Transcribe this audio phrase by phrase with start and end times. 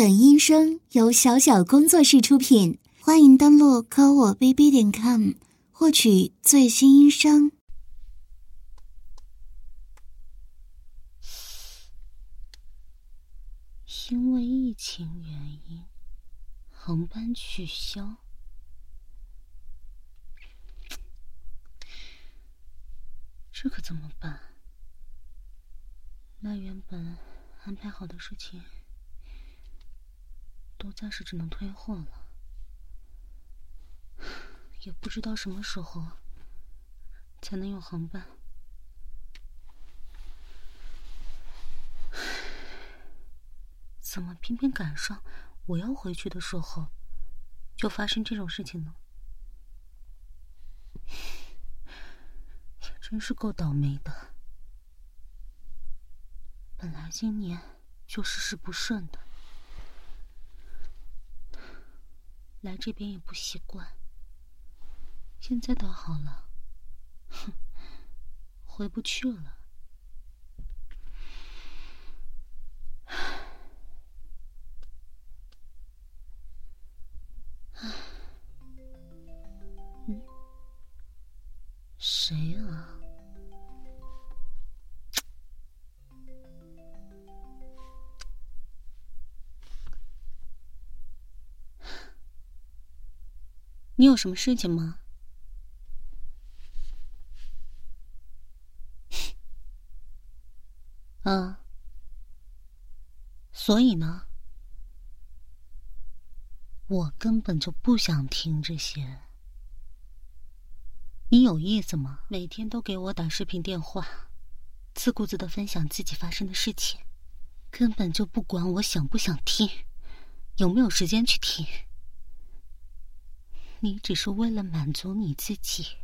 [0.00, 5.32] 本音声由小小工作室出品，欢迎登录科我 bb 点 com
[5.70, 7.52] 获取最新音声。
[14.08, 15.84] 因为疫情原因，
[16.70, 18.16] 航班取消，
[23.52, 24.40] 这可怎么办？
[26.38, 27.18] 那原本
[27.64, 28.62] 安排好的事情，
[30.80, 32.26] 都暂时只能退货了。
[34.80, 36.06] 也不知道什么时候
[37.42, 38.26] 才能有航班。
[44.00, 45.22] 怎么偏偏赶上
[45.66, 46.88] 我要回去的时候，
[47.76, 48.94] 就发生这种事情呢？
[52.80, 54.32] 也真是够倒霉的。
[56.78, 57.60] 本来今年
[58.06, 59.20] 就事事不顺的，
[62.60, 63.86] 来这边也不习惯。
[65.40, 66.44] 现在倒好了，
[67.30, 67.52] 哼，
[68.66, 69.56] 回不去了。
[81.98, 82.99] 谁啊？
[94.00, 94.98] 你有什么事情吗？
[101.20, 101.60] 啊，
[103.52, 104.22] 所以呢，
[106.86, 109.20] 我根本就不想听这些。
[111.28, 112.20] 你有意思吗？
[112.28, 114.30] 每天都给我打视频电话，
[114.94, 116.98] 自顾自的分享自己发生的事情，
[117.70, 119.68] 根本就不管我想不想听，
[120.56, 121.66] 有没有时间去听。
[123.82, 125.96] 你只是为了满足你自己，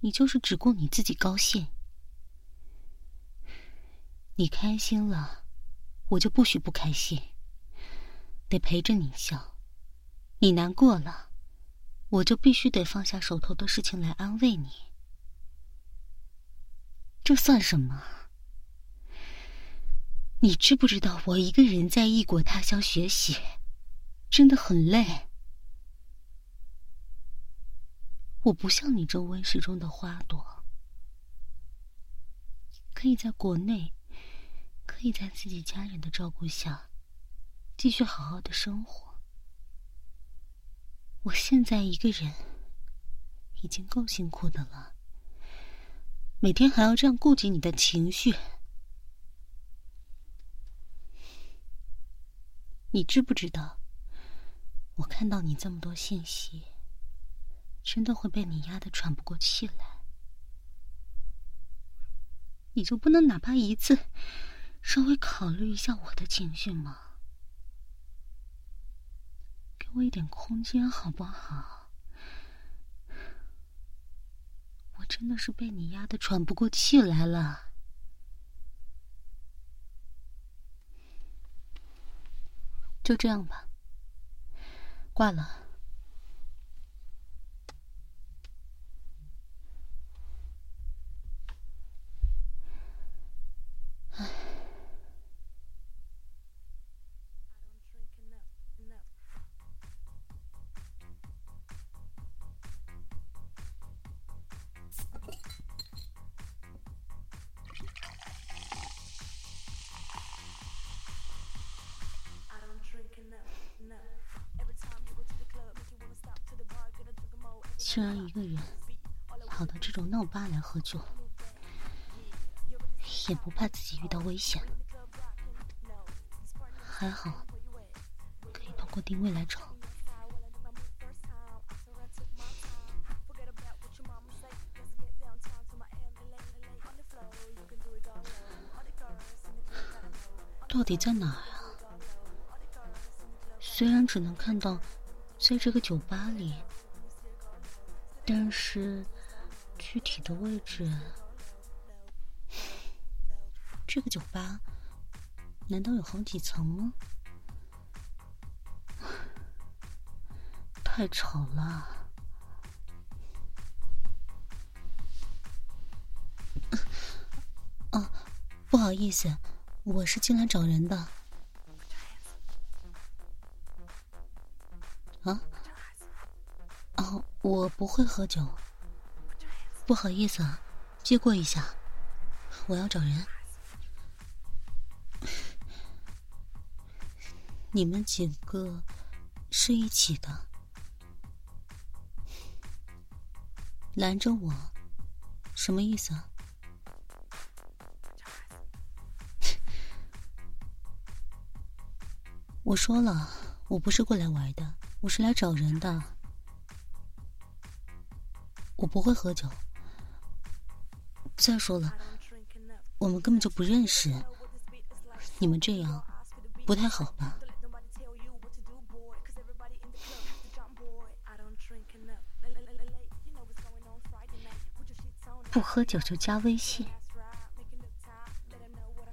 [0.00, 1.68] 你就是只顾你自己高兴。
[4.36, 5.44] 你开心了，
[6.10, 7.20] 我就不许不开心，
[8.48, 9.54] 得陪着你笑；
[10.40, 11.30] 你难过了，
[12.10, 14.68] 我就必须得放下手头的事情来安慰你。
[17.24, 18.02] 这算什么？
[20.40, 23.38] 你知不知道我一个人在异国他乡学习，
[24.28, 25.27] 真的很累。
[28.42, 30.64] 我不像你这温室中的花朵，
[32.94, 33.92] 可以在国内。
[34.90, 36.88] 可以在自己家人的照顾下，
[37.76, 39.14] 继续好好的生活。
[41.24, 42.32] 我现在一个人
[43.62, 44.94] 已经够辛苦的了，
[46.40, 48.34] 每天还要这样顾及你的情绪。
[52.90, 53.78] 你知不知道？
[54.96, 56.64] 我看到你这么多信息，
[57.90, 60.02] 真的会被你压得喘不过气来。
[62.74, 63.98] 你就不能哪怕一次？
[64.82, 66.98] 稍微考虑一下我的情绪吗，
[69.78, 71.88] 给我一点空间好不好？
[74.96, 77.70] 我真的是被你压得喘不过气来了。
[83.02, 83.66] 就这样吧，
[85.14, 85.67] 挂了。
[117.98, 118.56] 居然一个人
[119.48, 121.00] 跑到这种闹吧来喝酒，
[123.28, 124.62] 也不怕自己遇到危险。
[126.80, 127.44] 还好，
[128.52, 129.74] 可以通过定位来找。
[140.68, 141.58] 到底在哪儿啊？
[143.58, 144.78] 虽然只能看到，
[145.36, 146.54] 在这个酒吧里。
[148.30, 149.06] 但是，
[149.78, 150.86] 具体的位置，
[153.86, 154.60] 这个酒吧
[155.66, 156.92] 难道有好几层吗？
[160.84, 161.88] 太吵了！
[167.92, 168.10] 哦，
[168.66, 169.38] 不好意思，
[169.84, 171.08] 我是进来找人的。
[177.48, 178.46] 我不会喝酒。
[179.86, 180.60] 不好意思啊，
[181.02, 181.64] 借过一下。
[182.66, 183.26] 我要找人。
[187.72, 188.82] 你们几个
[189.50, 190.44] 是一起的？
[193.94, 194.52] 拦着我，
[195.54, 196.28] 什么意思啊？
[202.62, 203.30] 我说了，
[203.68, 206.17] 我不是过来玩的，我是来找人的。
[208.88, 209.48] 不会喝酒。
[211.36, 211.92] 再说了，
[212.98, 214.12] 我们根本就不认识。
[215.38, 216.02] 你们这样
[216.66, 217.38] 不太好吧？
[225.50, 226.86] 不喝酒就加微信，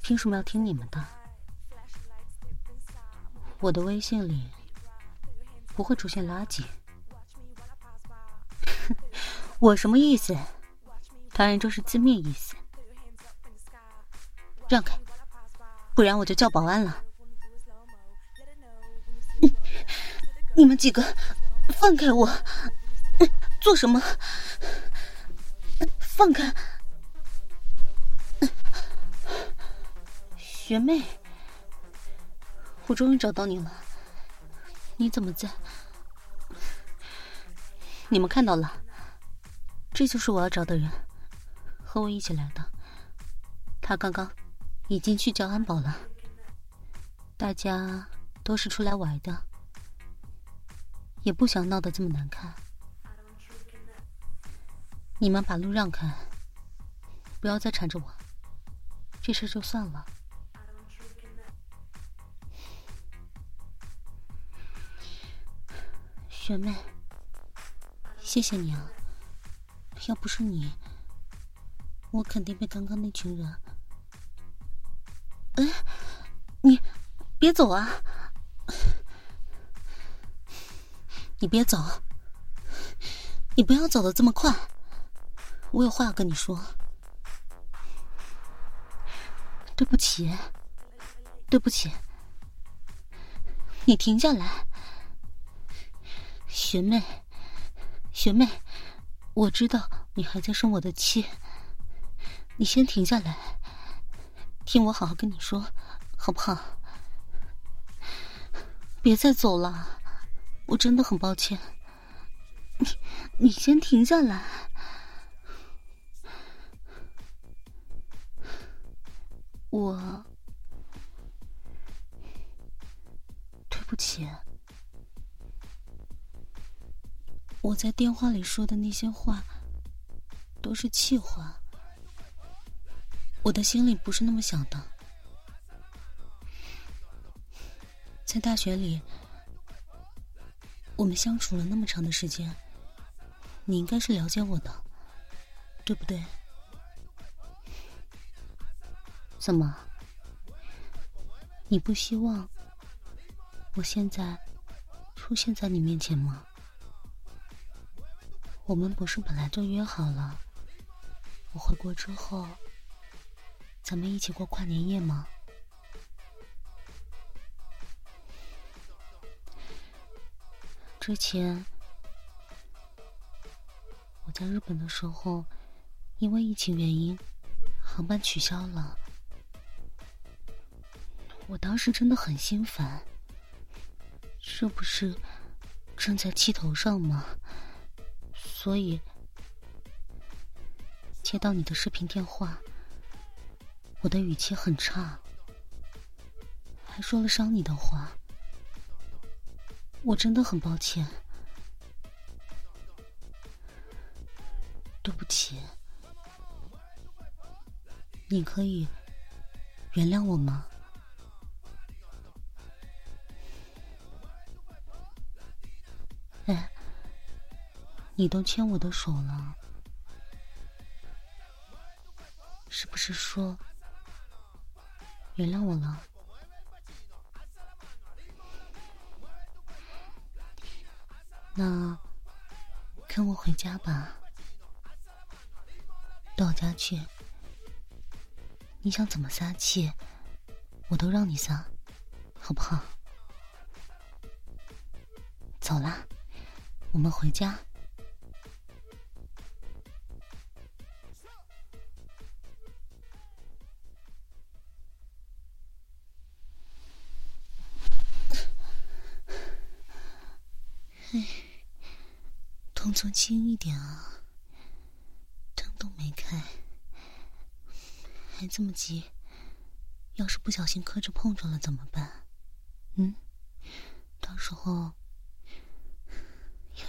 [0.02, 1.04] 凭什么要听你们的？
[3.60, 4.50] 我的微信里
[5.68, 6.64] 不会出现垃圾。
[9.66, 10.38] 我什么意思？
[11.34, 12.54] 当然就是字面意思。
[14.70, 14.96] 让开，
[15.96, 17.04] 不然我就叫保安了。
[20.56, 21.04] 你们几个
[21.80, 22.30] 放开我！
[23.60, 24.00] 做什么？
[25.98, 26.54] 放开！
[30.38, 31.02] 学妹。
[32.86, 33.72] 我终于找到你了，
[34.98, 35.50] 你怎么在？
[38.10, 38.72] 你们看到了，
[39.96, 40.92] 这就是我要找的人，
[41.82, 42.70] 和我一起来的。
[43.82, 44.30] 他刚刚
[44.90, 45.96] 已经去叫安保了。
[47.38, 48.06] 大家
[48.44, 49.42] 都是出来玩的，
[51.24, 52.54] 也不想闹得这么难看。
[55.18, 56.14] 你们把路让开，
[57.40, 58.14] 不要再缠着我，
[59.22, 60.06] 这事就算了。
[66.28, 66.76] 学妹，
[68.20, 68.92] 谢谢你啊！
[70.08, 70.72] 要不是你，
[72.12, 73.56] 我肯定被刚刚那群人……
[75.56, 75.64] 哎，
[76.62, 76.80] 你
[77.40, 77.90] 别走啊！
[81.40, 81.78] 你别走，
[83.56, 84.54] 你不要走的这么快，
[85.72, 86.60] 我有话要跟你说。
[89.76, 90.32] 对不起，
[91.50, 91.92] 对不起，
[93.86, 94.66] 你停下来。
[96.48, 97.04] 学妹，
[98.14, 98.48] 学妹，
[99.36, 101.26] 我知道你还在生我的气，
[102.56, 103.60] 你先停下来，
[104.64, 105.68] 听我好好跟你说，
[106.18, 106.58] 好不好？
[109.02, 110.00] 别再走了，
[110.68, 111.60] 我真的很抱歉。
[112.80, 112.88] 你，
[113.38, 114.42] 你先停下来，
[119.70, 120.24] 我
[123.68, 124.26] 对不起。
[127.66, 129.44] 我在电话里说的那些话，
[130.62, 131.60] 都是气话。
[133.42, 134.80] 我的心里不是那么想的。
[138.24, 139.02] 在大学里，
[140.96, 142.56] 我们相处了那么长的时间，
[143.64, 144.72] 你应该是了解我的，
[145.84, 146.24] 对不对？
[149.40, 149.76] 怎么？
[151.68, 152.48] 你不希望
[153.74, 154.38] 我现在
[155.16, 156.46] 出现在你面前吗？
[158.68, 160.40] 我们不是本来就约好了，
[161.54, 162.48] 我回国之后，
[163.84, 165.28] 咱们一起过跨年夜吗？
[171.00, 171.64] 之前
[174.24, 175.46] 我在日本的时候，
[176.18, 177.16] 因为疫情原因，
[177.80, 178.98] 航班取消了，
[181.46, 183.04] 我当时真的很心烦，
[184.40, 185.16] 这不是
[185.96, 187.24] 正在气头上吗？
[188.66, 189.00] 所以，
[191.22, 192.58] 接到你的视频电话，
[194.02, 195.20] 我的语气很差，
[196.84, 198.10] 还说了伤你的话，
[200.02, 201.06] 我真的很抱歉，
[205.04, 205.62] 对不起，
[208.28, 208.88] 你可以
[209.94, 210.66] 原谅我吗？
[216.48, 216.72] 哎。
[218.18, 219.56] 你都牵我的手了，
[222.70, 223.58] 是不是说
[225.36, 226.02] 原谅我了？
[231.54, 231.98] 那
[233.06, 234.16] 跟我回家吧，
[236.38, 237.02] 到家去。
[238.82, 239.92] 你想怎么撒气，
[240.88, 241.66] 我都让你撒，
[242.40, 242.82] 好不好？
[245.60, 245.98] 走啦，
[246.94, 247.58] 我们回家。
[262.74, 264.24] 动作轻一点啊，
[265.56, 266.42] 灯都没开，
[268.36, 269.06] 还这么急，
[270.16, 272.26] 要是不小心磕着碰着了怎么办？
[272.96, 273.16] 嗯，
[274.20, 274.94] 到时候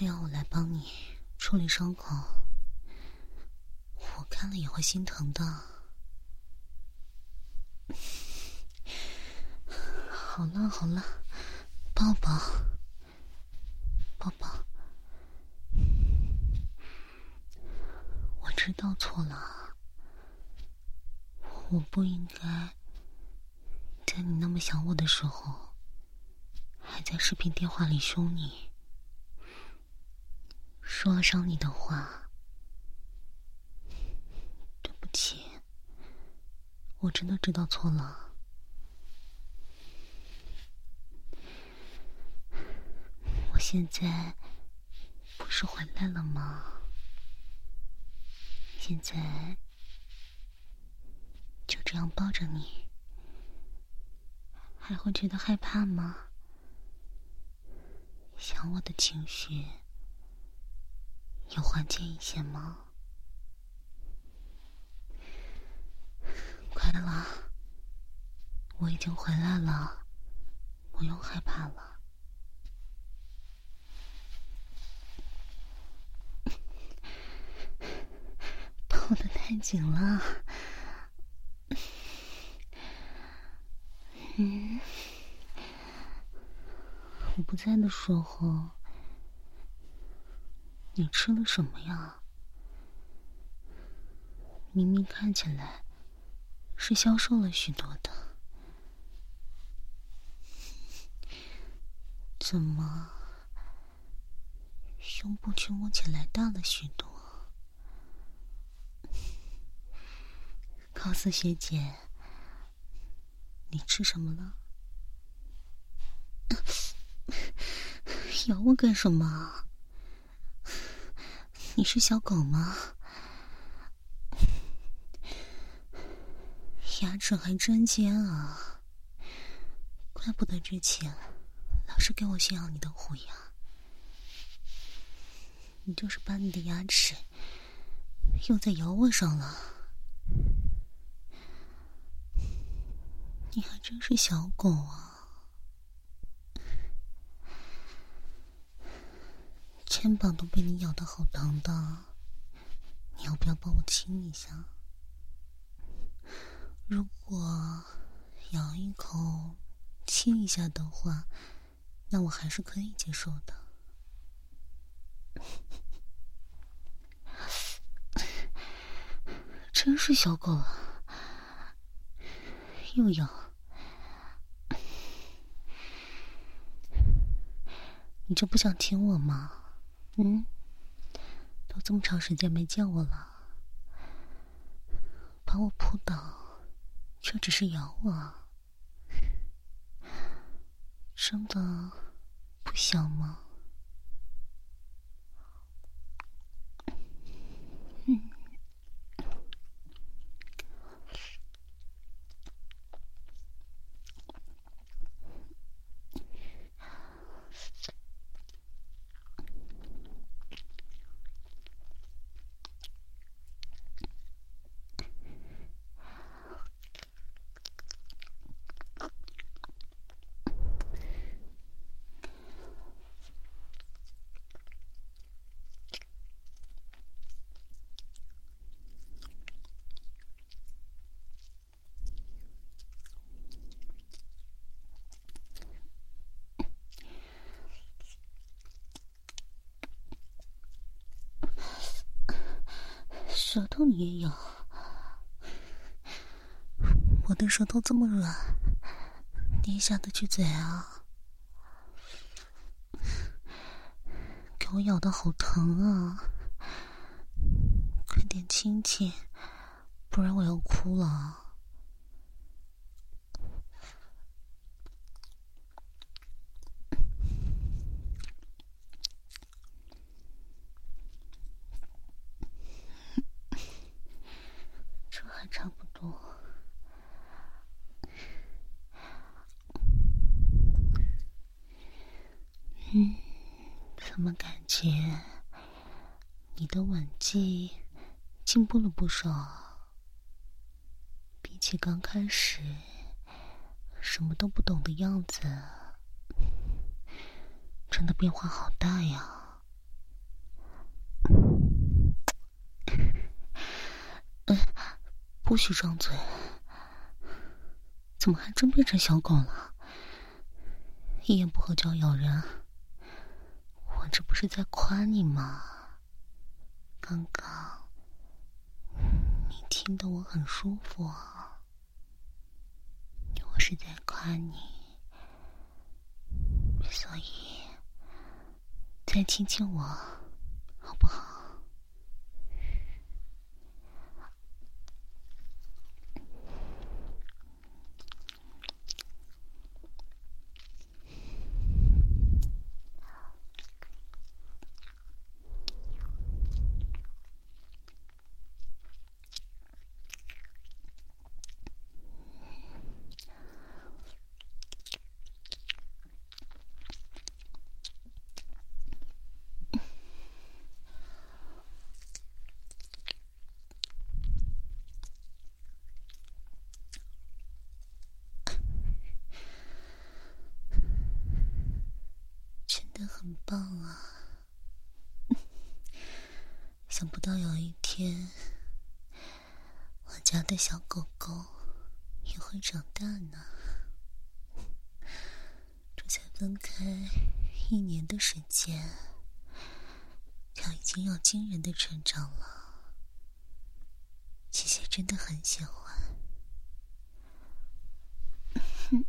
[0.01, 0.93] 又要我来帮你
[1.39, 2.15] 处理伤口，
[3.95, 5.43] 我看了也会心疼的。
[10.09, 11.03] 好了好了，
[11.95, 12.31] 抱抱，
[14.27, 14.65] 宝宝。
[18.41, 19.77] 我知道错了，
[21.69, 22.75] 我不应该
[24.05, 25.73] 在你那么想我的时候，
[26.81, 28.69] 还在视频电话里凶你，
[30.83, 32.29] 说了伤你的话。
[34.83, 35.45] 对不起，
[36.99, 38.26] 我真的知道错了。
[43.57, 44.37] 我现在
[45.39, 46.75] 不是回来了吗？
[48.79, 49.57] 现在
[51.67, 52.87] 就这样抱着你，
[54.79, 56.29] 还会觉得害怕吗？
[58.37, 59.65] 想我的情绪
[61.57, 62.77] 有缓解一些吗？
[66.75, 67.27] 快了，
[68.77, 70.05] 我已经回来了，
[70.93, 71.85] 不用害怕了。
[78.89, 80.21] 抱的太紧了，
[84.39, 84.81] 嗯，
[87.37, 88.71] 我不在的时候，
[90.95, 92.21] 你吃了什么呀？
[94.73, 95.85] 明明看起来
[96.77, 98.11] 是消瘦了许多的，
[102.41, 103.13] 怎么
[104.99, 107.06] 胸部却摸起来大了许多？
[111.07, 111.95] 告诉学姐，
[113.69, 114.55] 你吃什么了？
[118.49, 119.67] 咬我干什么？
[121.77, 122.77] 你是小狗吗？
[127.03, 128.81] 牙齿还真尖啊！
[130.13, 131.15] 怪不得之前
[131.87, 133.33] 老是给我炫耀你的虎牙，
[135.85, 137.15] 你就是把你的牙齿
[138.49, 139.76] 用在咬我上了。
[143.57, 145.41] 你还真是小狗啊！
[149.87, 151.73] 肩膀都被你咬的好疼的，
[153.17, 154.67] 你要不要帮我亲一下？
[156.87, 157.83] 如果
[158.51, 159.57] 咬一口、
[160.07, 161.25] 亲一下的话，
[162.11, 163.55] 那我还是可以接受的。
[169.73, 171.75] 真是小狗啊，
[172.97, 173.46] 又咬。
[178.29, 179.53] 你就不想亲我吗？
[180.17, 180.45] 嗯，
[181.69, 183.29] 都这么长时间没见我了，
[185.45, 186.61] 把我扑倒，
[187.21, 188.35] 却只是咬我，
[191.15, 191.93] 真的
[192.65, 193.39] 不想吗？
[243.57, 244.39] 舌头你也咬，
[247.27, 248.31] 我的舌头这么软，
[249.65, 251.03] 你也下得去嘴啊？
[254.59, 256.23] 给我咬的好疼啊！
[258.07, 259.11] 快点亲亲，
[260.11, 261.45] 不然我要哭了。
[282.95, 283.15] 嗯，
[283.97, 284.89] 怎么感觉
[286.55, 287.71] 你的吻技
[288.43, 289.31] 进步了不少？
[291.43, 292.63] 比起刚开始
[294.01, 295.43] 什么都不懂的样子，
[297.91, 299.61] 真的变化好大呀！
[305.45, 306.17] 不许张嘴！
[308.17, 309.75] 怎么还真变成小狗了？
[311.25, 312.43] 一言不合就要咬人，
[313.85, 315.63] 我这不是在夸你吗？
[316.99, 317.76] 刚刚
[319.69, 321.05] 听得我很舒服，
[323.53, 324.53] 我是在夸你，
[326.91, 327.23] 所以
[329.05, 329.83] 再亲亲我，
[330.81, 331.35] 好不好？
[373.09, 373.99] 很棒啊！
[376.89, 378.31] 想不到有一天，
[380.07, 381.47] 我家小狗狗
[382.25, 383.45] 也会长大呢。
[385.97, 386.85] 这才分开
[387.71, 388.91] 一年的时间，
[390.55, 392.47] 它已经有惊人的成长了。
[394.51, 395.97] 姐姐真的很喜欢。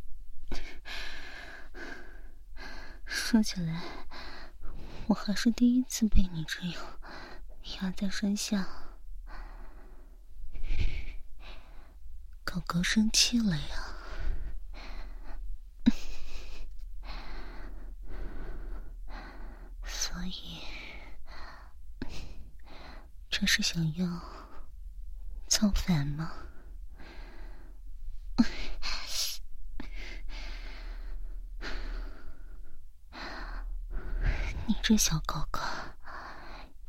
[3.06, 4.08] 说起来。
[5.08, 7.00] 我还是第一次被你这样
[7.80, 8.87] 压在身下，
[12.58, 13.62] 狗狗生气了呀？
[19.86, 20.63] 所以
[23.30, 24.08] 这是想要
[25.48, 26.32] 造反吗？
[34.65, 35.60] 你这小狗狗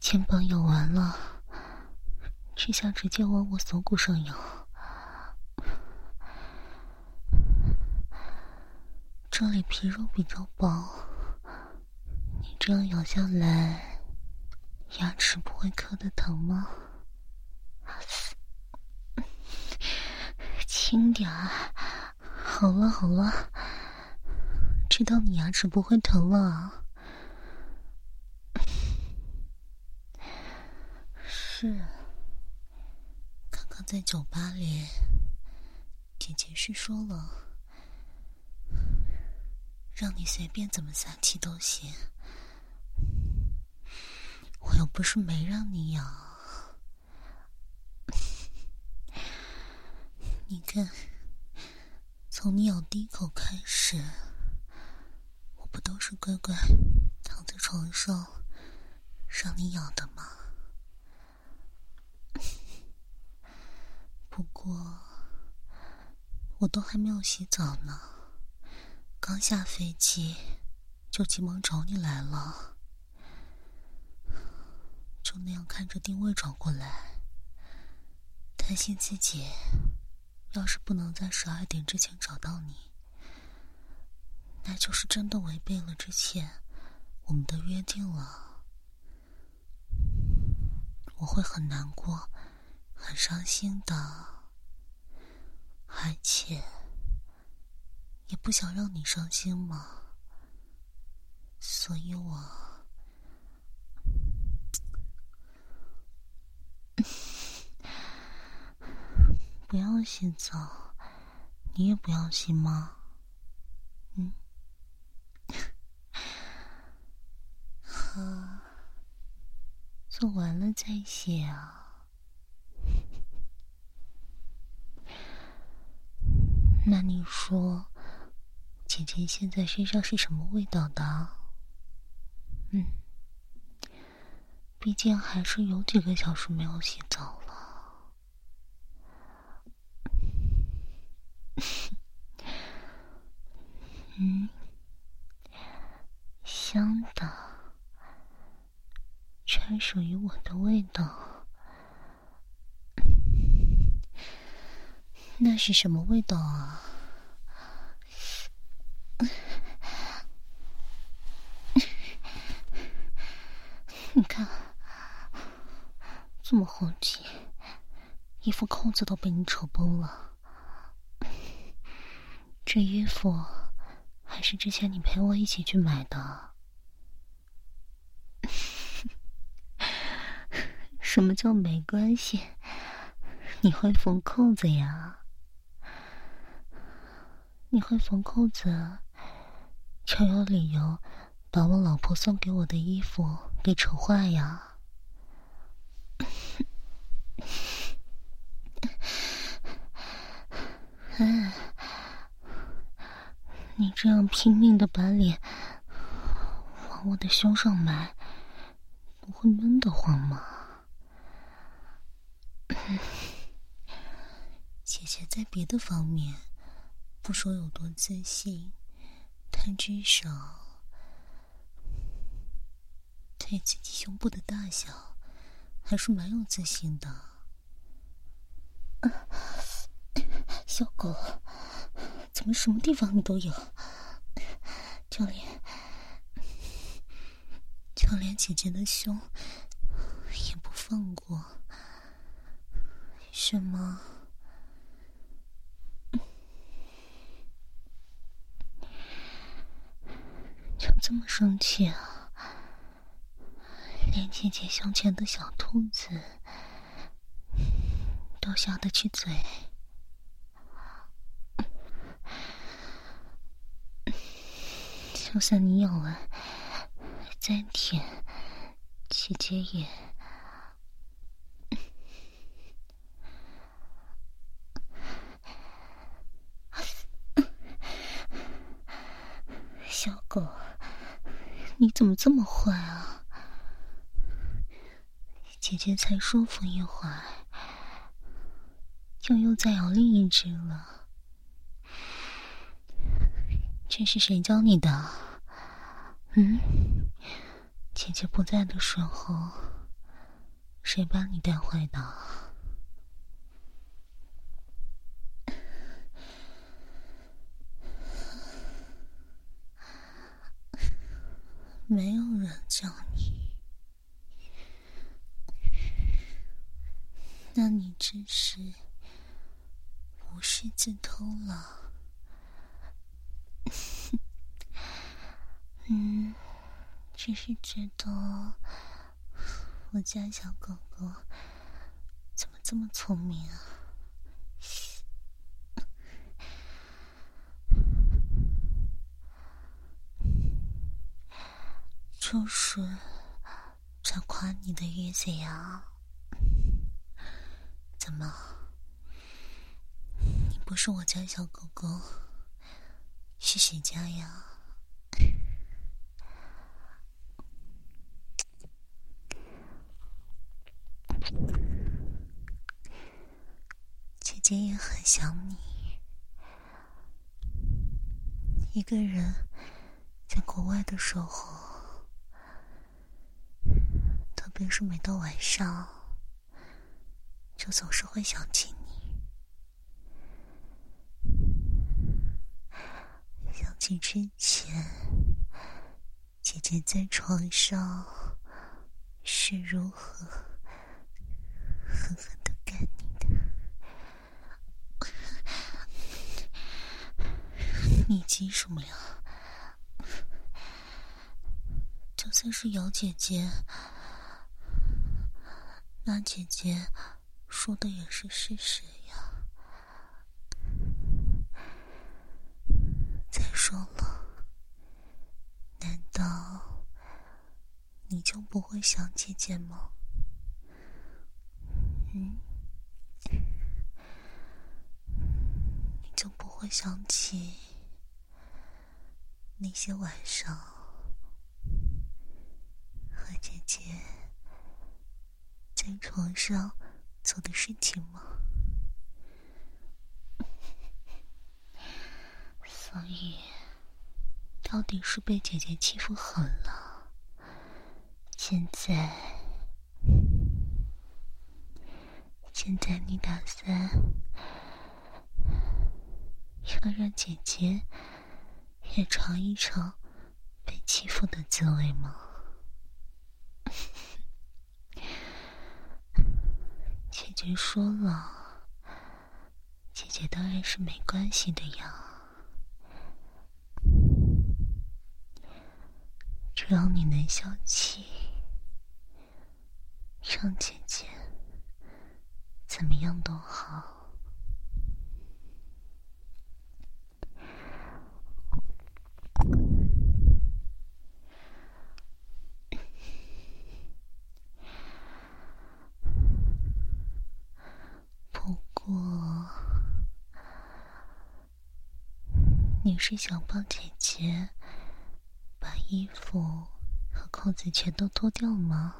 [0.00, 1.42] 肩膀咬完了，
[2.56, 4.57] 只想直接往我锁骨上咬。
[9.38, 10.66] 这里皮肉比较薄，
[12.40, 14.00] 你这样咬下来，
[14.98, 16.68] 牙齿不会磕的疼吗？
[20.66, 21.72] 轻点儿，
[22.42, 23.52] 好了好了，
[24.90, 26.82] 知道你牙齿不会疼了。
[31.24, 31.78] 是，
[33.48, 34.84] 刚刚在酒吧里，
[36.18, 37.30] 姐姐是说了，
[39.98, 41.92] 让你随便怎么撒气都行。
[44.60, 46.04] 我又不是没让你咬，
[50.46, 50.88] 你看，
[52.30, 54.00] 从你咬第一口开始，
[55.56, 56.54] 我不都是乖乖
[57.24, 58.44] 躺在床上
[59.26, 60.28] 让你咬的吗？
[64.30, 65.00] 不过，
[66.58, 68.00] 我都还没有洗澡呢，
[69.28, 70.34] 刚下飞机
[71.10, 72.78] 就急忙找你来了，
[75.22, 77.20] 就那样看着定位找过来，
[78.56, 79.46] 担心自己
[80.52, 82.74] 要是不能在十二点之前找到你，
[84.64, 86.62] 那就是真的违背了之前
[87.24, 88.62] 我们的约定了，
[91.16, 92.30] 我会很难过。
[92.94, 93.94] 很伤心的，
[95.86, 96.64] 而且
[98.28, 99.86] 也不想让你伤心嘛，
[101.58, 102.44] 所以我
[109.66, 110.94] 不要洗澡，
[111.74, 112.96] 你也不要洗吗？
[114.14, 114.32] 嗯，
[117.82, 118.20] 好，
[120.08, 121.86] 做完了再洗啊。
[126.86, 127.86] 那你说，
[128.98, 131.28] 姐姐现在身上是什么味道的
[132.70, 132.84] 嗯
[134.80, 137.54] 毕竟还是有几个小时没有洗澡了。
[144.16, 144.48] 嗯
[146.42, 147.32] 香的
[149.44, 151.46] 专属于我的味道。
[155.36, 156.87] 那是什么味道啊？
[164.18, 164.48] 你看，
[166.42, 167.24] 这么好奇，
[168.40, 170.32] 衣服扣子都被你扯崩了。
[172.64, 173.44] 这衣服
[174.24, 176.50] 还是之前你陪我一起去买的。
[180.98, 182.40] 什么叫没关系？
[183.60, 185.20] 你会缝扣子呀？
[187.68, 188.98] 你会缝扣子，
[190.04, 190.98] 就有理由
[191.52, 194.64] 把我老婆送给我的衣服给扯坏呀？
[201.18, 201.52] 嗯，
[203.76, 205.40] 你这样拼命的把脸
[206.88, 208.14] 往我的胸上埋，
[209.20, 210.42] 不会闷得慌吗？
[214.84, 216.36] 姐姐在别的方面
[217.20, 218.72] 不说有多自信，
[219.50, 220.30] 但至少
[223.48, 225.16] 对自己胸部的大小
[225.82, 227.08] 还是蛮有自信的。
[230.66, 231.16] 小狗，
[232.30, 233.50] 怎么什么地方你都有？
[235.08, 235.62] 就连
[237.94, 239.18] 就连姐姐的胸
[240.50, 241.42] 也不放过，
[243.32, 244.02] 是吗？
[250.78, 252.17] 就这么生气啊？
[254.12, 256.08] 连姐姐胸前的小兔子
[258.40, 259.32] 都下得去嘴？
[265.14, 266.16] 就算你咬完
[267.38, 268.02] 再舔，
[269.08, 269.86] 姐姐也
[279.86, 280.46] 小狗，
[281.76, 283.07] 你怎么这么坏啊？
[285.68, 287.22] 姐姐才舒服一会儿，
[289.20, 291.04] 就又再咬另一只了。
[293.86, 295.10] 这是谁教你的？
[296.36, 296.58] 嗯，
[297.92, 299.50] 姐姐不在的时候，
[300.82, 302.14] 谁把你带坏的？
[311.86, 313.37] 没有人教你，
[317.60, 318.72] 那你真是
[320.30, 321.90] 无师自通了。
[325.88, 326.32] 嗯，
[327.16, 328.54] 只是觉得
[329.90, 331.10] 我家小狗狗
[332.32, 333.58] 怎么这么聪明啊？
[342.20, 342.88] 就是
[344.04, 345.97] 在夸你的意思呀？
[348.08, 348.34] 怎么？
[350.22, 351.86] 你不是我家小狗狗？
[353.38, 354.46] 是谁家呀？
[364.20, 365.58] 姐姐也很想你。
[368.72, 369.34] 一个人
[370.26, 372.06] 在国外的时候，
[374.34, 375.97] 特别是每到晚上，
[377.58, 379.20] 就总是会想起你。
[383.52, 384.86] 想起之前，
[386.40, 388.06] 姐姐在床上
[389.24, 390.24] 是如何
[391.84, 393.26] 狠狠的干你的？
[398.08, 398.94] 你急什么呀？
[402.16, 403.50] 就算是姚姐姐，
[406.04, 406.90] 那姐姐
[407.48, 409.44] 说的也是事实呀。
[413.30, 413.42] 再。
[413.52, 414.24] 说了，
[415.80, 416.82] 难道
[418.06, 419.90] 你就不会想姐姐吗？
[422.14, 422.38] 嗯，
[423.30, 423.42] 你
[426.16, 427.58] 就不会想起
[429.58, 430.56] 那些晚上
[433.12, 434.00] 和姐姐
[435.74, 436.74] 在床上
[437.28, 438.22] 做的事情吗？
[442.66, 443.36] 所以
[444.62, 447.10] 到底是被姐姐欺负狠了
[448.38, 449.12] 现在
[452.54, 453.90] 现在你打算
[456.64, 457.82] 要让姐姐
[458.96, 459.92] 也尝一尝
[460.64, 462.27] 被欺负的滋味吗？
[467.28, 468.32] 姐姐说了，
[469.92, 471.94] 姐姐当然是没关系的呀。
[476.54, 478.02] 只要你能消气，
[480.22, 481.06] 让姐姐
[482.66, 483.94] 怎么样都好。
[498.32, 499.46] 不过，
[502.88, 504.48] 你是想帮姐姐？
[505.58, 506.40] 把衣服
[507.12, 508.94] 和裤子全都脱掉吗？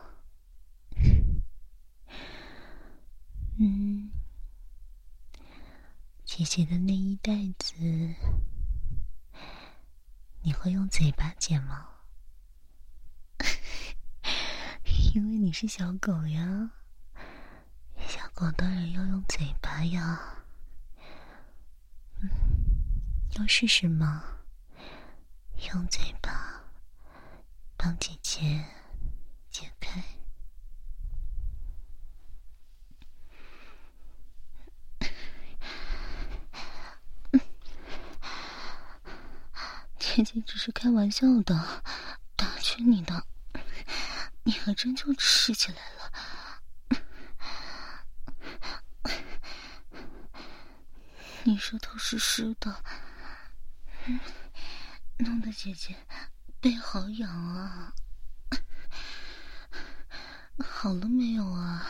[3.59, 4.11] 嗯，
[6.23, 7.77] 姐姐的内衣袋子，
[10.43, 11.89] 你会用嘴巴剪吗？
[15.15, 16.73] 因为你是小狗呀，
[18.07, 20.45] 小狗当然要用嘴巴呀。
[22.21, 22.29] 嗯，
[23.39, 24.23] 要试试吗？
[25.73, 26.63] 用嘴巴。
[27.77, 28.65] 帮姐姐
[29.51, 30.03] 解开，
[39.99, 41.85] 姐姐只是开玩笑的，
[42.35, 43.25] 打趣你的，
[44.43, 46.13] 你还真就吃起来了。
[51.45, 52.83] 你舌头是湿的，
[55.19, 55.97] 弄得姐姐。
[56.61, 57.95] 背好痒啊！
[60.59, 61.87] 好了没有啊？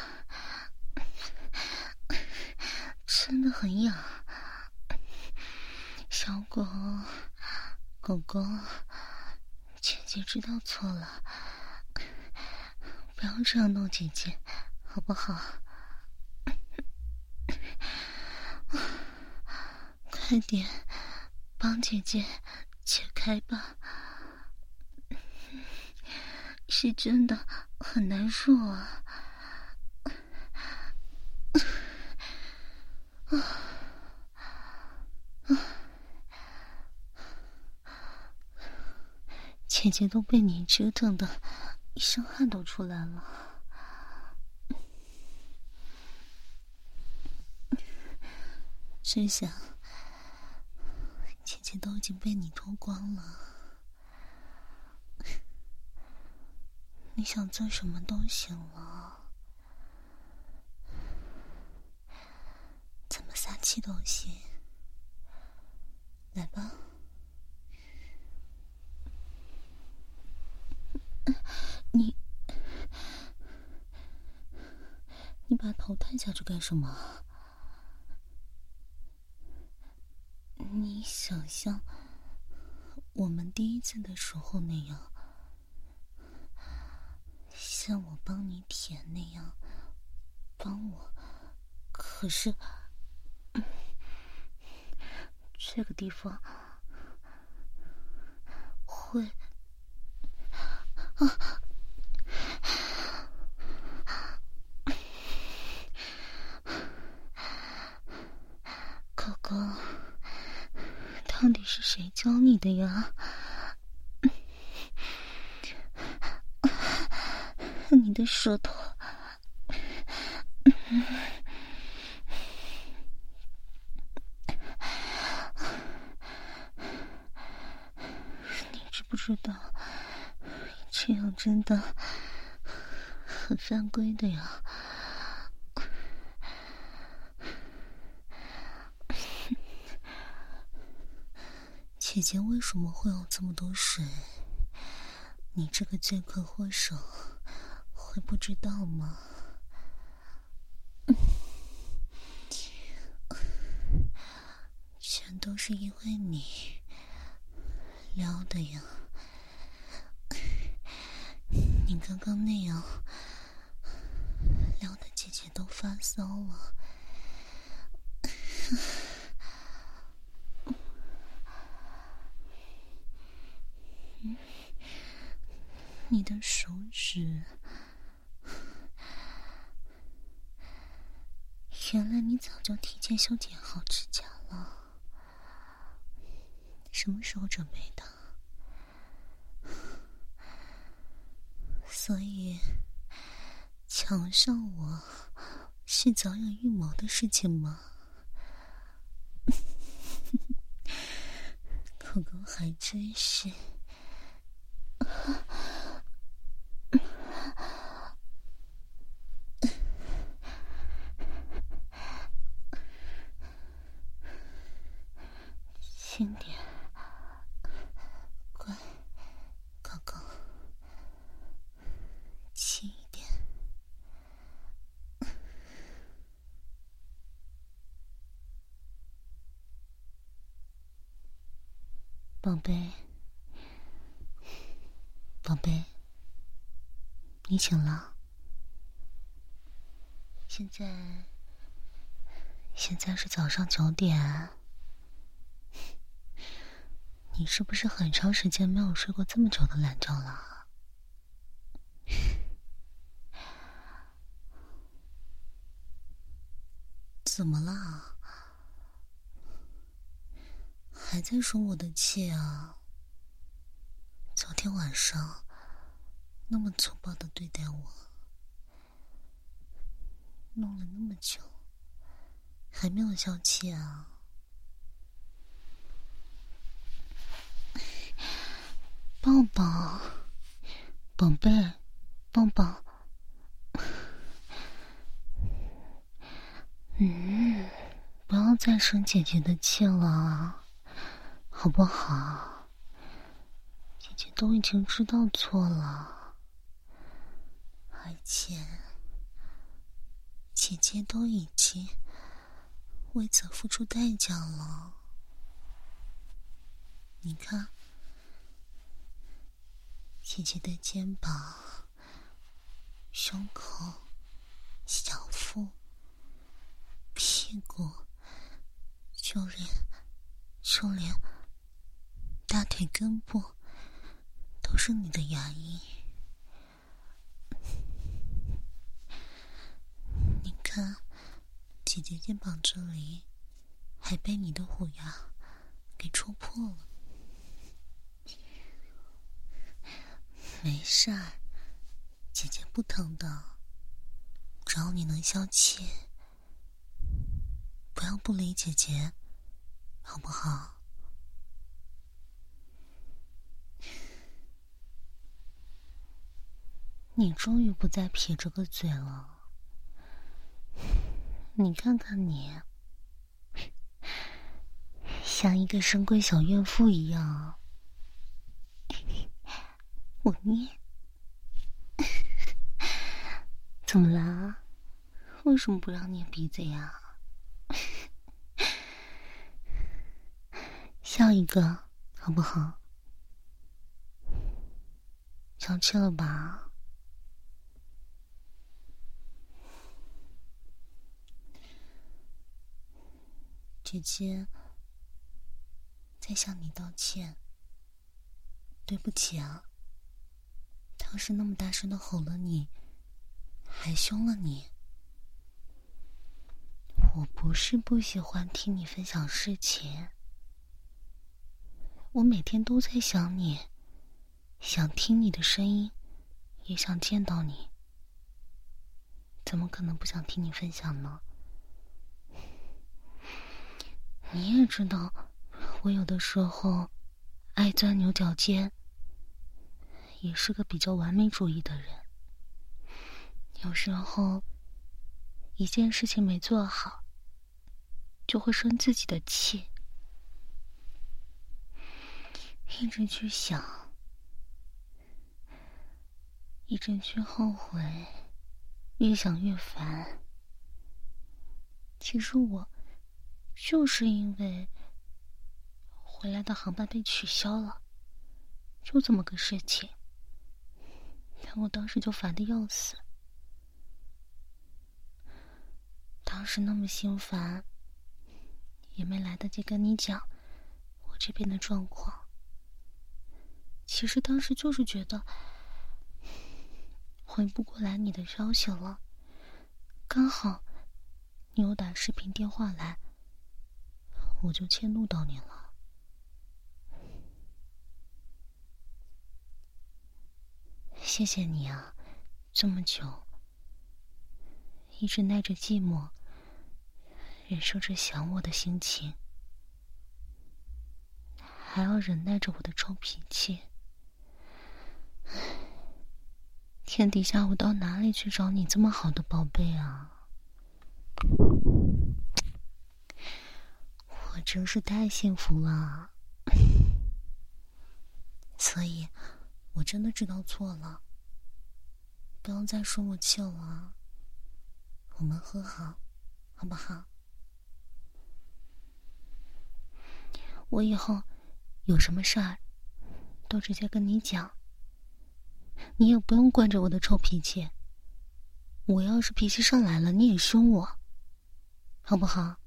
[3.06, 3.96] 真的很痒，
[6.10, 6.66] 小狗，
[8.02, 8.46] 狗狗，
[9.80, 11.22] 姐姐知道错了，
[13.16, 14.38] 不要这样弄姐姐，
[14.84, 15.40] 好不好？
[20.10, 20.68] 快点
[21.58, 22.24] 帮姐姐
[22.84, 23.76] 解开吧。
[26.68, 27.46] 是真的
[27.80, 29.02] 很难受啊！
[39.66, 41.40] 姐姐都被你折腾的
[41.94, 43.24] 一身汗都出来了，
[49.02, 49.50] 真想
[51.68, 53.22] 姐姐都已经被你脱光了。
[57.12, 59.28] 你想做什么都行了，
[63.10, 64.32] 怎么撒气都行。
[66.32, 66.72] 来吧，
[71.90, 72.16] 你
[75.48, 77.24] 你把头探下去干什么？
[81.48, 81.80] 像
[83.14, 85.10] 我们第一次的时候那样。
[87.54, 89.52] 像我帮你舔那样，
[90.56, 91.10] 帮我。
[91.90, 92.54] 可是，
[95.58, 96.40] 这个地方
[98.84, 99.24] 会
[101.16, 101.60] 啊，
[109.14, 109.76] 哥哥，
[111.26, 113.12] 到底谁教你的呀？
[117.90, 118.72] 你的舌头，
[120.64, 120.72] 你
[128.90, 129.54] 知不知道，
[130.90, 131.80] 这样真的
[133.24, 134.62] 很犯规的呀？
[142.28, 144.04] 姐姐为什么会有这么多水？
[145.54, 146.94] 你这个罪魁祸首。
[147.94, 149.16] 会不知道吗？
[155.00, 156.82] 全都是因为你
[158.12, 158.82] 撩的呀！
[161.86, 162.82] 你刚刚那样
[164.80, 166.74] 撩的，姐姐都发骚了。
[176.10, 177.42] 你的手指。
[181.92, 184.78] 原来你早就提前修剪好指甲了，
[186.90, 188.02] 什么时候准备的？
[191.86, 192.58] 所以，
[193.86, 195.02] 墙上我
[195.86, 197.80] 是早有预谋的事情吗？
[201.98, 203.50] 狗狗还真是。
[215.80, 216.50] 轻点，
[218.54, 218.74] 乖，
[219.80, 220.16] 狗狗，
[222.52, 223.24] 轻一点，
[232.40, 232.90] 宝贝，
[235.44, 235.84] 宝贝，
[237.58, 238.14] 醒了？
[240.46, 241.24] 现在，
[242.74, 244.50] 现在是早上九点。
[247.38, 250.66] 你是不是很长时间没有睡过这么久的懒觉了？
[257.24, 258.16] 怎么了？
[260.92, 262.78] 还在生我的气啊？
[264.34, 265.44] 昨天晚上
[266.48, 267.92] 那么粗暴的对待我，
[270.54, 271.40] 弄了那么久，
[272.72, 274.06] 还没有消气啊？
[279.20, 280.00] 抱抱，
[281.16, 281.50] 宝贝，
[282.32, 282.82] 抱抱。
[286.96, 287.68] 嗯，
[288.26, 290.62] 不要再生姐姐的气了，
[291.50, 292.66] 好不好？
[293.98, 296.17] 姐姐都已经知道错了，
[298.08, 298.66] 而且
[300.54, 301.86] 姐姐都已经
[303.12, 304.94] 为此付出代价了。
[307.20, 307.68] 你看。
[310.22, 311.86] 姐姐的肩膀、
[313.12, 313.94] 胸口、
[314.84, 315.68] 小腹、
[317.14, 317.90] 屁股，
[319.16, 319.66] 就连
[320.60, 321.14] 就连
[322.46, 323.42] 大腿根部，
[324.60, 325.80] 都是你的牙印。
[330.44, 330.96] 你看，
[331.84, 333.24] 姐姐肩膀这里
[333.98, 335.32] 还被你的虎牙
[335.96, 336.86] 给戳破了。
[340.62, 341.32] 没事儿，
[342.32, 343.56] 姐姐不疼的，
[344.64, 345.84] 只要你能消气，
[347.92, 349.12] 不要不理姐姐，
[350.00, 350.76] 好不好？
[357.14, 359.37] 你终于不再撇着个嘴了，
[361.60, 362.60] 你看看你，
[365.24, 367.56] 像一个深闺小怨妇一样。
[370.22, 370.78] 我捏，
[373.84, 374.58] 怎么啦？
[375.42, 376.94] 为什么不让捏鼻子呀？
[381.02, 381.88] 笑一个
[382.20, 382.78] 好不好？
[385.58, 386.67] 消气了吧？
[393.90, 394.46] 姐姐
[396.20, 397.38] 在向你道歉，
[398.84, 399.64] 对不起啊。
[400.98, 402.68] 当时那么大声的吼了你，
[403.66, 404.66] 还凶了你。
[407.16, 410.08] 我不是不喜欢听你分享事情，
[412.12, 413.68] 我每天都在想你，
[414.60, 415.90] 想听你的声音，
[416.64, 417.70] 也想见到你。
[419.46, 421.22] 怎么可能不想听你分享呢？
[424.32, 425.12] 你也知道，
[425.82, 426.90] 我有的时候
[427.54, 428.70] 爱钻牛角尖。
[430.20, 431.84] 也是个比较完美主义的人，
[433.62, 434.42] 有时候
[435.54, 437.04] 一件事情没做好，
[438.26, 439.66] 就会生自己的气，
[442.80, 443.88] 一直去想，
[446.66, 447.80] 一直去后悔，
[448.96, 450.18] 越想越烦。
[452.00, 452.68] 其实我
[453.60, 454.68] 就是因为
[455.92, 457.82] 回来的航班被取消了，
[458.84, 459.90] 就这么个事情。
[461.42, 462.96] 但我当时就烦的要死，
[466.22, 467.64] 当时那么心烦，
[468.94, 470.28] 也没来得及跟你讲
[471.08, 472.26] 我这边的状况。
[473.86, 475.20] 其实当时就是觉得
[477.24, 479.00] 回不过来你的消息了，
[480.06, 480.62] 刚好
[481.54, 482.98] 你又打视频电话来，
[484.42, 485.70] 我就迁怒到你了。
[491.00, 491.94] 谢谢你啊，
[492.52, 493.22] 这么久，
[494.98, 496.10] 一直耐着寂寞，
[497.48, 499.14] 忍受着想我的心情，
[501.38, 503.60] 还要忍耐着我的臭脾气。
[506.84, 510.28] 天底下我到哪里去找你这么好的宝贝啊？
[514.42, 516.10] 真是太幸福了，
[518.58, 519.08] 所以。
[519.74, 521.02] 我真的知道错了，
[522.42, 523.94] 不要再说我气了。
[525.14, 526.00] 我们和好，
[526.56, 527.04] 好不好？
[530.68, 531.22] 我以后
[531.84, 532.58] 有什么事儿
[533.48, 534.50] 都直接跟你讲，
[535.98, 537.70] 你也不用惯着我的臭脾气。
[538.86, 540.98] 我要是脾气上来了，你也凶我，
[542.02, 542.57] 好不好？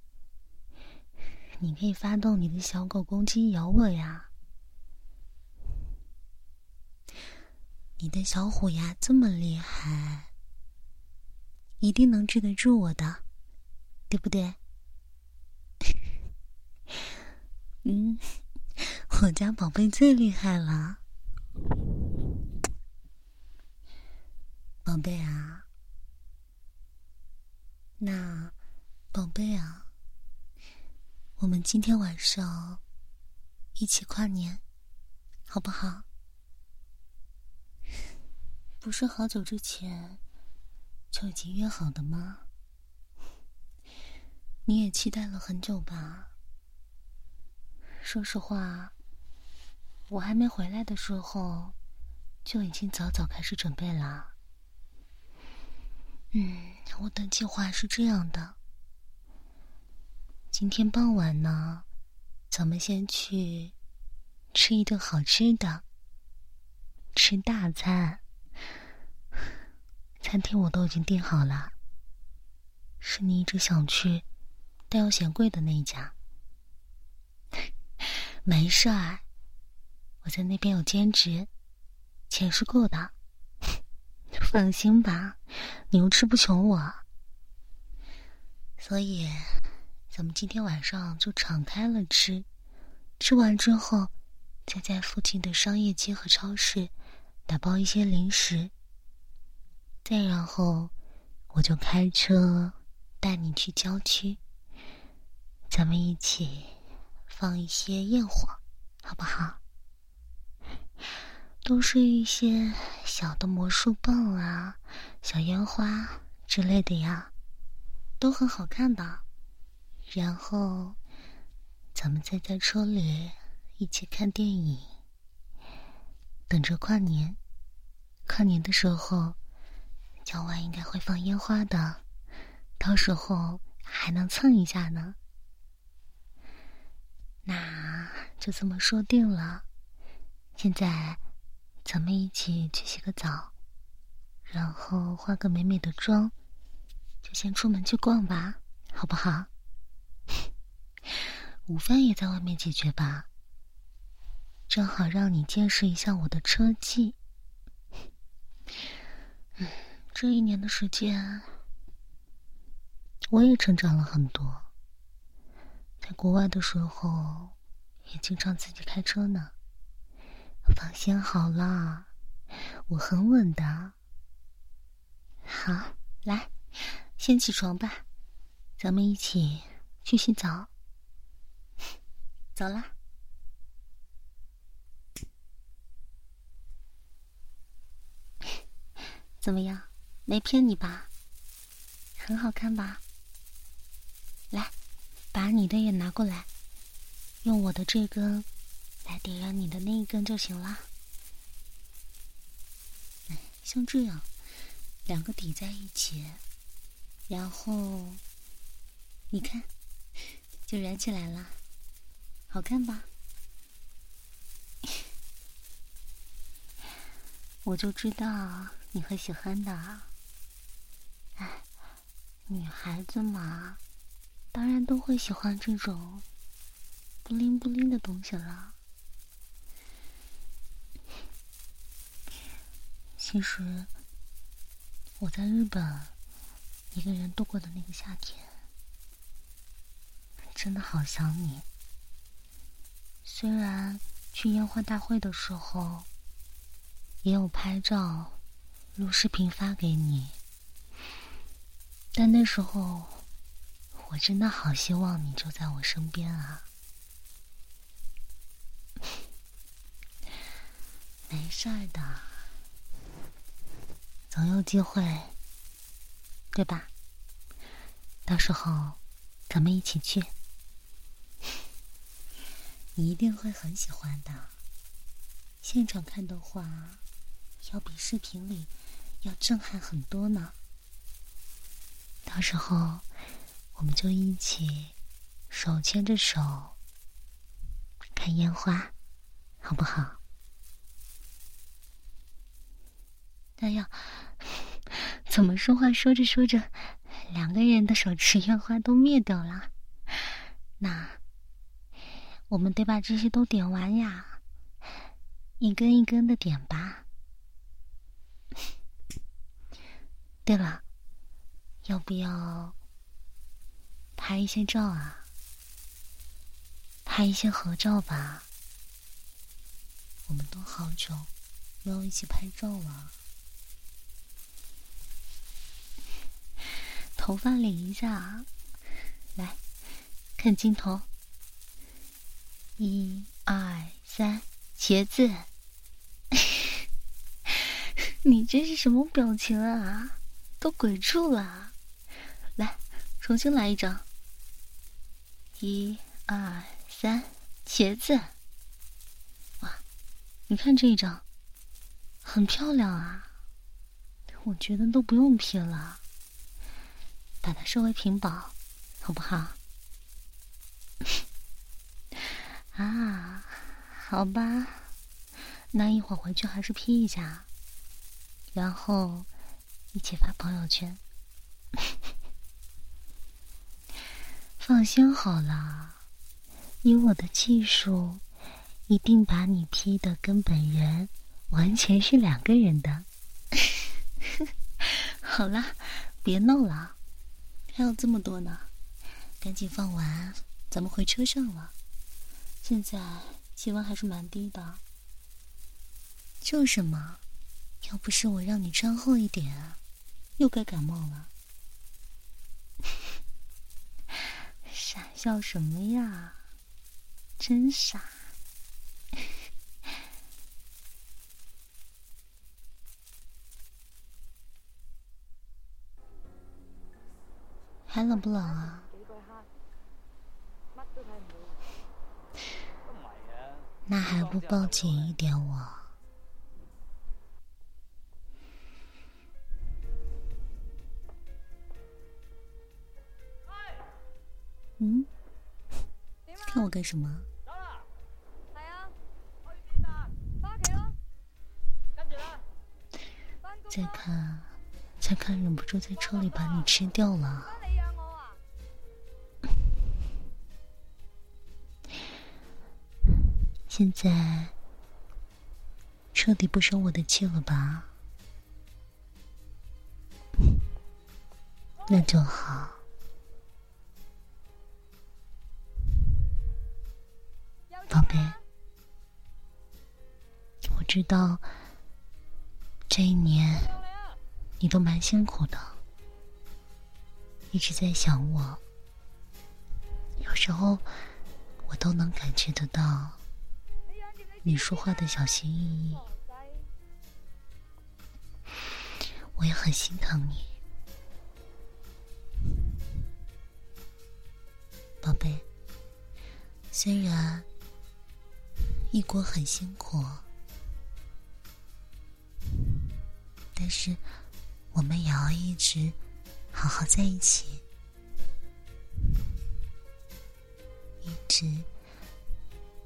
[1.64, 4.32] 你可以发动你的小狗攻击咬我呀。
[7.99, 10.32] 你的小虎牙这么厉害，
[11.80, 13.24] 一定能治得住我的，
[14.09, 14.55] 对不对？
[17.84, 18.18] 嗯，
[19.22, 20.97] 我家宝贝最厉害了，
[24.84, 25.68] 宝贝啊，
[27.99, 28.51] 那
[29.12, 29.80] 宝贝啊，
[31.41, 32.79] 我们今天晚上
[33.79, 34.61] 一起跨年，
[35.47, 36.03] 好不好？
[38.79, 40.19] 不是好久之前
[41.09, 42.41] 就已经约好的吗？
[44.65, 46.33] 你也期待了很久吧？
[48.03, 48.93] 说实话，
[50.09, 51.73] 我还没回来的时候，
[52.43, 54.35] 就已经早早开始准备了。
[56.33, 58.57] 嗯，我的计划是这样的：
[60.51, 61.85] 今天傍晚呢，
[62.49, 63.71] 咱们先去
[64.53, 65.83] 吃一顿好吃的，
[67.15, 68.19] 吃大餐。
[70.21, 71.71] 餐厅我都已经订好了，
[72.99, 74.23] 是你一直想去，
[74.89, 76.13] 但又嫌贵的那一家。
[78.43, 79.19] 没事儿，
[80.23, 81.47] 我在那边有兼职，
[82.27, 83.11] 钱是够的。
[84.51, 85.37] 放心吧，
[85.91, 86.93] 你又吃不穷我。
[88.77, 89.29] 所以，
[90.22, 92.43] 咱们今天晚上就敞开了吃，
[93.19, 94.07] 吃完之后，
[94.67, 96.89] 再在附近的商业街和超市
[97.47, 98.69] 打包一些零食。
[100.03, 100.91] 再然后，
[101.47, 102.72] 我就开车
[103.19, 104.38] 带你去郊区，
[105.72, 106.67] 咱们一起
[107.26, 108.47] 放一些焰火，
[109.01, 109.57] 好不好？
[111.63, 112.72] 都是一些
[113.03, 114.78] 小的魔术棒啊、
[115.24, 117.32] 小烟花之类的呀，
[118.19, 119.22] 都很好看的。
[120.14, 120.95] 然后，
[121.93, 123.32] 咱们再在车里
[123.78, 124.78] 一起看电影，
[126.47, 127.36] 等着跨年。
[128.28, 129.36] 跨年的时候。
[130.24, 132.03] 郊外应该会放烟花的，
[132.78, 135.16] 到时候还能蹭一下呢。
[137.43, 138.07] 那
[138.39, 139.64] 就这么说定了。
[140.55, 141.18] 现在，
[141.84, 143.51] 咱们一起去洗个澡，
[144.43, 146.32] 然后化个美美的妆，
[147.24, 148.59] 就先出门去逛吧，
[148.93, 149.45] 好不好？
[151.67, 153.27] 午饭也在外面解决吧，
[154.67, 157.15] 正好让你见识一下我的车技。
[160.13, 161.41] 这一年的时间，
[163.29, 164.63] 我也成长了很多。
[165.99, 167.49] 在国外的时候，
[168.11, 169.51] 也经常自己开车呢。
[170.75, 172.05] 放心好了，
[172.88, 173.93] 我很稳的。
[175.43, 176.49] 好，来，
[177.17, 178.05] 先起床吧，
[178.77, 179.61] 咱们一起
[180.03, 180.67] 去洗澡。
[182.53, 182.93] 走啦。
[189.39, 189.81] 怎么样？
[190.25, 191.09] 没骗你吧？
[192.17, 193.01] 很好看吧？
[194.51, 194.71] 来，
[195.31, 196.45] 把你的也拿过来，
[197.43, 198.45] 用我的这根
[199.05, 200.79] 来点燃你的那一根就行了。
[203.63, 204.21] 像这样，
[205.05, 206.25] 两个抵在一起，
[207.27, 208.13] 然后
[209.29, 209.63] 你看，
[210.72, 211.49] 就燃起来了，
[212.47, 213.03] 好看吧？
[217.65, 220.01] 我就知道你会喜欢的。
[221.36, 221.63] 哎，
[222.45, 223.80] 女孩子嘛，
[224.53, 226.24] 当然都会喜欢这种
[227.22, 228.74] 不灵不灵的东西了。
[233.17, 233.86] 其实
[235.19, 236.07] 我在日本
[236.91, 238.39] 一个人度过的那个夏天，
[240.64, 241.59] 真的好想你。
[243.24, 243.99] 虽然
[244.32, 246.03] 去烟花大会的时候，
[247.24, 248.34] 也有拍照、
[248.93, 250.30] 录视频发给你，
[252.14, 253.07] 但那时候
[254.09, 256.62] 我真的好希望你就在我身边啊。
[261.30, 262.20] 没事儿的，
[264.30, 265.01] 总有机会，
[266.51, 266.88] 对吧？
[268.24, 268.91] 到时候
[269.49, 270.24] 咱们一起去。
[272.95, 274.49] 你一定会很喜欢的。
[275.61, 276.97] 现场看的话，
[277.71, 278.67] 要比视频里
[279.21, 280.53] 要震撼很多呢。
[282.25, 282.99] 到时候，
[283.75, 284.89] 我们就一起
[285.49, 286.75] 手牵着手
[288.13, 288.91] 看烟花，
[289.59, 290.19] 好不好？
[293.57, 293.89] 哎呀，
[295.29, 296.71] 怎么说话说着说着，
[297.31, 299.71] 两个人的手持烟花都灭掉了？
[300.79, 301.20] 那。
[302.51, 304.41] 我们得把这些都点完呀，
[305.59, 307.05] 一根一根的点吧。
[310.43, 310.83] 对了，
[311.85, 312.75] 要不要
[314.17, 315.23] 拍一些照啊？
[317.05, 318.43] 拍一些合照吧。
[320.27, 321.15] 我们都好久
[321.83, 323.11] 没有一起拍照了。
[327.15, 328.43] 头发理一下，
[329.35, 329.55] 来
[330.35, 330.99] 看镜头。
[332.78, 334.41] 一二三，
[334.78, 335.30] 茄子，
[338.24, 340.17] 你这是什么表情啊？
[340.59, 341.74] 都鬼住了！
[342.55, 342.78] 来，
[343.19, 344.03] 重新来一张。
[345.59, 347.24] 一二三，
[347.67, 348.19] 茄子。
[349.61, 349.80] 哇，
[350.47, 351.24] 你看这一张，
[352.22, 353.28] 很漂亮啊！
[354.43, 355.99] 我觉得都不用 P 了，
[357.41, 358.51] 把它设为屏保，
[358.99, 359.53] 好不好？
[362.76, 363.43] 啊，
[364.07, 364.67] 好吧，
[365.72, 367.45] 那一会儿回去还是 P 一下，
[368.53, 369.26] 然后
[369.91, 370.97] 一起发朋友圈。
[374.57, 375.95] 放心好了，
[376.82, 378.19] 以我的技术，
[378.88, 381.09] 一定把你 P 的跟本人
[381.49, 383.03] 完全是两个人的。
[385.22, 385.76] 好了，
[386.24, 386.95] 别闹了，
[387.74, 388.57] 还有这么多呢，
[389.39, 390.34] 赶紧放完，
[390.69, 391.72] 咱们回车上了。
[392.72, 392.97] 现在
[393.53, 394.80] 气温还是蛮低的，
[396.39, 397.19] 就是嘛，
[397.89, 399.74] 要不是我让你穿厚一点，
[400.38, 401.28] 又该感冒了。
[404.72, 406.36] 傻笑什么呀？
[407.38, 408.05] 真傻！
[417.86, 418.80] 还冷不冷啊？
[423.91, 425.67] 那还不抱紧一点我？
[434.77, 435.05] 嗯？
[436.47, 437.19] 看我干什么？
[443.69, 444.41] 再看，
[445.01, 447.45] 再看，忍不住在车里把你吃掉了。
[453.74, 454.49] 现在
[456.13, 457.86] 彻底不生我的气了吧？
[461.88, 462.69] 那就好，
[467.89, 468.17] 宝贝。
[470.78, 471.39] 我知道
[472.89, 473.57] 这一年
[474.59, 475.57] 你都蛮辛苦的，
[477.51, 478.59] 一直在想我，
[480.19, 480.78] 有时候
[481.69, 483.11] 我都能感觉得到。
[484.43, 485.97] 你说话的小心翼翼，
[489.35, 490.47] 我也很心疼你，
[494.99, 495.39] 宝贝。
[496.71, 497.43] 虽然
[498.91, 500.03] 异国很辛苦，
[503.53, 503.95] 但是
[504.71, 505.91] 我们也要一直
[506.51, 507.61] 好好在一起，
[511.03, 511.45] 一直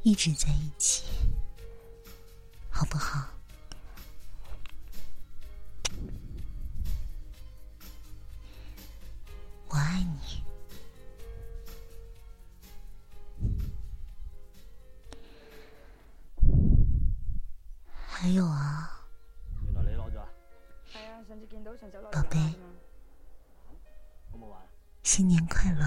[0.03, 1.05] 一直在一起。
[2.77, 3.29] 好不好？
[9.69, 10.43] 我爱你。
[18.07, 19.05] 还有啊，
[22.11, 22.37] 宝贝，
[25.01, 25.85] 新年快乐！